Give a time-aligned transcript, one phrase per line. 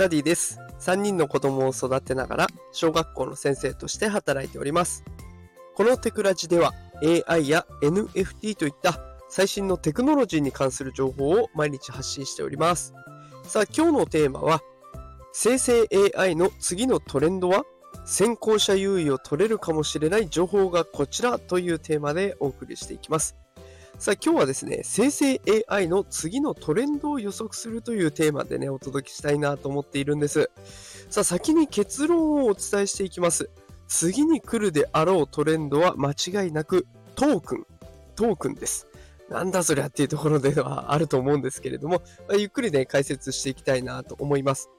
[0.00, 0.58] ダディです。
[0.78, 5.04] 3人の子供を育てながら小学校の先生として働いております。
[5.74, 6.72] このテクラジでは
[7.28, 8.98] AI や NFT といった
[9.28, 12.94] 最新のテクノロジーに関する情報を毎日発信しております。
[13.42, 14.62] さあ今日のテーマは
[15.34, 15.86] 生成
[16.16, 17.64] AI の次のトレンドは
[18.06, 23.36] 先行者優位を取れるかもしれない情報がこちらというテーマでお送りしていきます。
[24.00, 30.50] さあ今日はですね、生成 AI の次のトレンドを予測するというテーマでね、お届けしたいなと思っているんです。
[31.10, 33.50] さあ先に結論をお伝えしていきます。
[33.88, 37.66] 次に来るであろうトレンドは間違いなくトークン。
[38.16, 38.86] トークンです。
[39.28, 44.70] なんだそりゃっていうところではあると思うんですけれども、まあ、ゆっくりね、解説していきたいなと思います。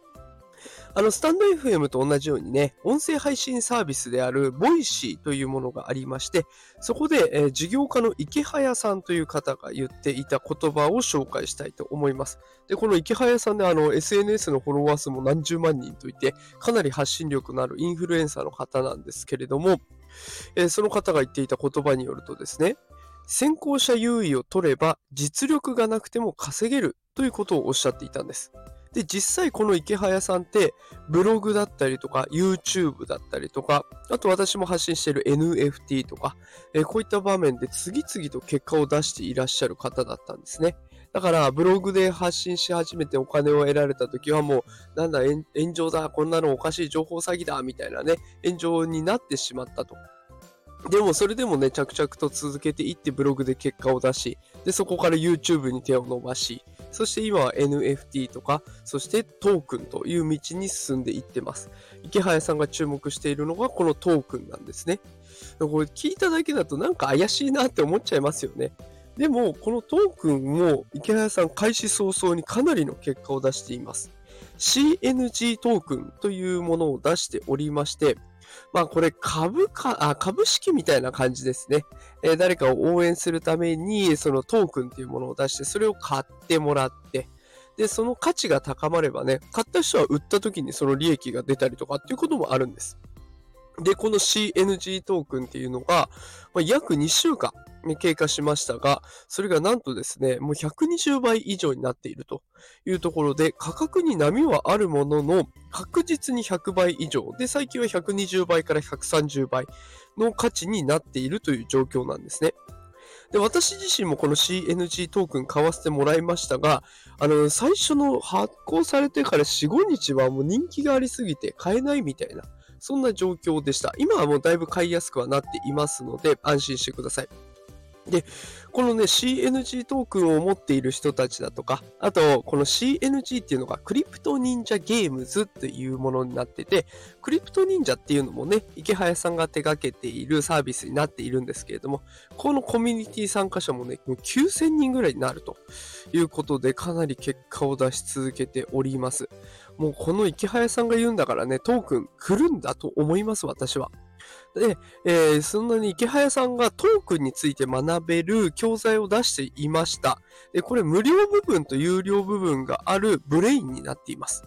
[0.94, 6.46] あの、 stand.fm と同じようにね、音声配信サービスである Voicy というものがありまして、
[6.82, 12.40] そこで、えー、事業家の池早さんという方が言っていた言葉を紹介したいと思います。
[12.68, 19.78] で、この池早さんで、あの、SNS のフォロワー数も何十万人といて、かなり発信力のあるインフルエンサーの方なんですけれども、
[20.56, 22.76] えー、その方が言っていた言葉によるとですね、
[23.28, 28.52] 先行者優位を取れば実力がなくても稼げるということをおっしゃっていたんです。
[28.94, 30.74] で、実際この池早さんって、
[31.10, 36.36] ブログだったりとか、YouTube だったりとか、あと私も発信している NFT とか、
[36.74, 40.76] えー、こういった場面で次々と結果を出していらっしゃる方だったんですね。
[41.14, 49.96] だから、ブログで発信し始めてお金を得られた時はもう、なんだ、炎上だ、こんなのおかしい情報詐欺だ、みたいなね、炎上になってしまったと。
[50.90, 61.70] でもそれでもね、着々と続けていってブログで結果を出し、で、そこから YouTube に手を伸ばし、そして今は NFT とか、そしてトークンという道に進んでいってます。
[62.04, 65.00] 池早さんが注目しているのがこのトークンなんですね。
[65.60, 68.72] これ聞いただけだとなんか怪しいなって思っちゃいますよね。
[69.18, 74.12] でも、このトークンも池早さん開始早々にかなりの結果を出しています。
[74.58, 78.18] CNG トークンというものを出しておりまして、
[78.74, 81.84] まあこれ株か、あ、株式みたいな感じですね。
[82.24, 87.28] えー、誰かを応援するために、そのトークンっていうものを出して、それを買ってもらって、
[87.78, 92.98] で、その価値が高まればね、買った人は売った時にその利益が出たりとかっていうこともあるんです。
[93.82, 96.10] で、この CNG トークンっていうのが、
[96.54, 97.52] まあ、約2週間
[98.00, 102.44] 経過しましたが、それがなんとですね、もう120倍以上になっていると
[102.86, 109.66] いうところで、価格に波はあるものの、確実に100倍以上、で、最近は120倍から130倍
[110.18, 112.54] の価値になっているという状況なんですね。
[113.32, 116.84] で、私自身もこの CNG トークン買わせてもらいましたが、
[117.20, 122.44] あの、最初の発行されてから4、5日はもう人気がありすぎて買えないみたいな、
[122.80, 123.94] そんな状況でした。
[123.98, 127.30] 今はもうだいぶ買いやすくはなっていますので、安心してください。
[128.08, 128.26] で、
[128.72, 136.88] このね、CNG トークンを持っている人たちだとか、あと、この CNG っていうのがクリプト忍者ゲームズっていうものになってて、
[137.22, 142.02] クリプト忍者っていうのもね、池早さんが手掛けているサービスになっているんですけれども、
[142.38, 145.58] このコミュニティ参加者もね、もう9000人ぐらいになると
[146.12, 149.30] いうことで、かなり結果を出し続けております。
[149.78, 153.92] もうこの池早さんが言うんだからね、トークン来るんだと思います、私は。
[154.56, 160.20] で、えー、そんなに池早さんがトークンについて学べる教材を出していました。
[160.54, 164.44] で、これ無料部分と有料部分があるブレインになっています。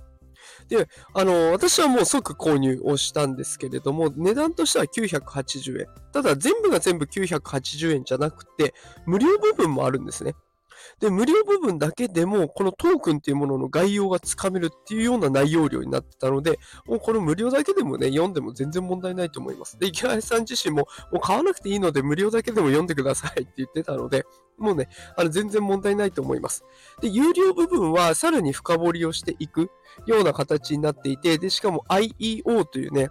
[0.68, 5.86] で、あの、私はもう即購入をしたんですけれども、値段としては980円。
[6.12, 8.74] ただ全部が全部980円じゃなくて、
[9.06, 10.34] 無料部分もあるんですね。
[11.00, 19.78] で、無料部分だけでも、このトークンっていうものの概要がつかめるっていうような内容量になってたので、もうこの無料だけでもね、読んでも全然問題ないと思います。
[19.78, 24.24] で、池谷さん自身も、もう買わなくていいので無料だけでも読んでくださいって言ってたので、
[24.58, 26.64] もうね、あの全然問題ないと思います。
[27.00, 29.70] で、有料部分はさらに深掘りをしていく
[30.06, 33.08] ような形になっていて、で、しかも IEO というね、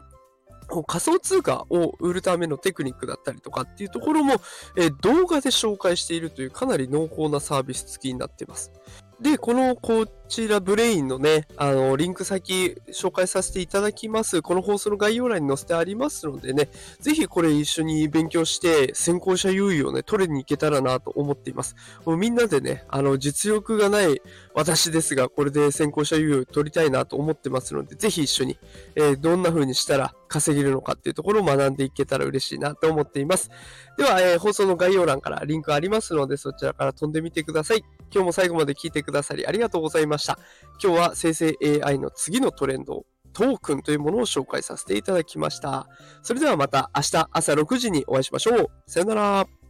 [0.81, 4.41] 仮想通貨を売るためのテクニックだったりとかっていうところも、
[4.75, 8.71] えー、動画で紹介しているというかなり濃厚なサービス付きになっています。
[9.21, 14.41] で、このこちらブレインのね、あの、リンク先紹介させていただきます。
[14.41, 16.69] この放送の概要欄に載せてありますのでね、
[16.99, 21.75] ぜひこれ一緒に勉強して先行者優位をね、取りに行けたらなと思っています。
[22.03, 24.23] もうみんなでね、あの、実力がない
[24.55, 28.57] 私ですが、これで先行者優位を取りたいなと思ってますので、ぜひ一緒に、
[28.95, 33.51] えー、どんな風にしたら稼げるのかっていうところを学んでいけたら嬉しいなと思っています。
[33.99, 37.85] では、えー、放送の概要欄からリンクありますので、そちらから飛んでみてください。
[38.13, 40.39] 今日も最後まで聞いてくださりありがとうございましたした。
[40.81, 45.87] 今日は生成 AI の次のトレンド、トークンというものを紹介させていただきました。
[46.21, 48.67] それではまた明日朝6時にお会いしましょう。
[48.87, 49.62] さよなら。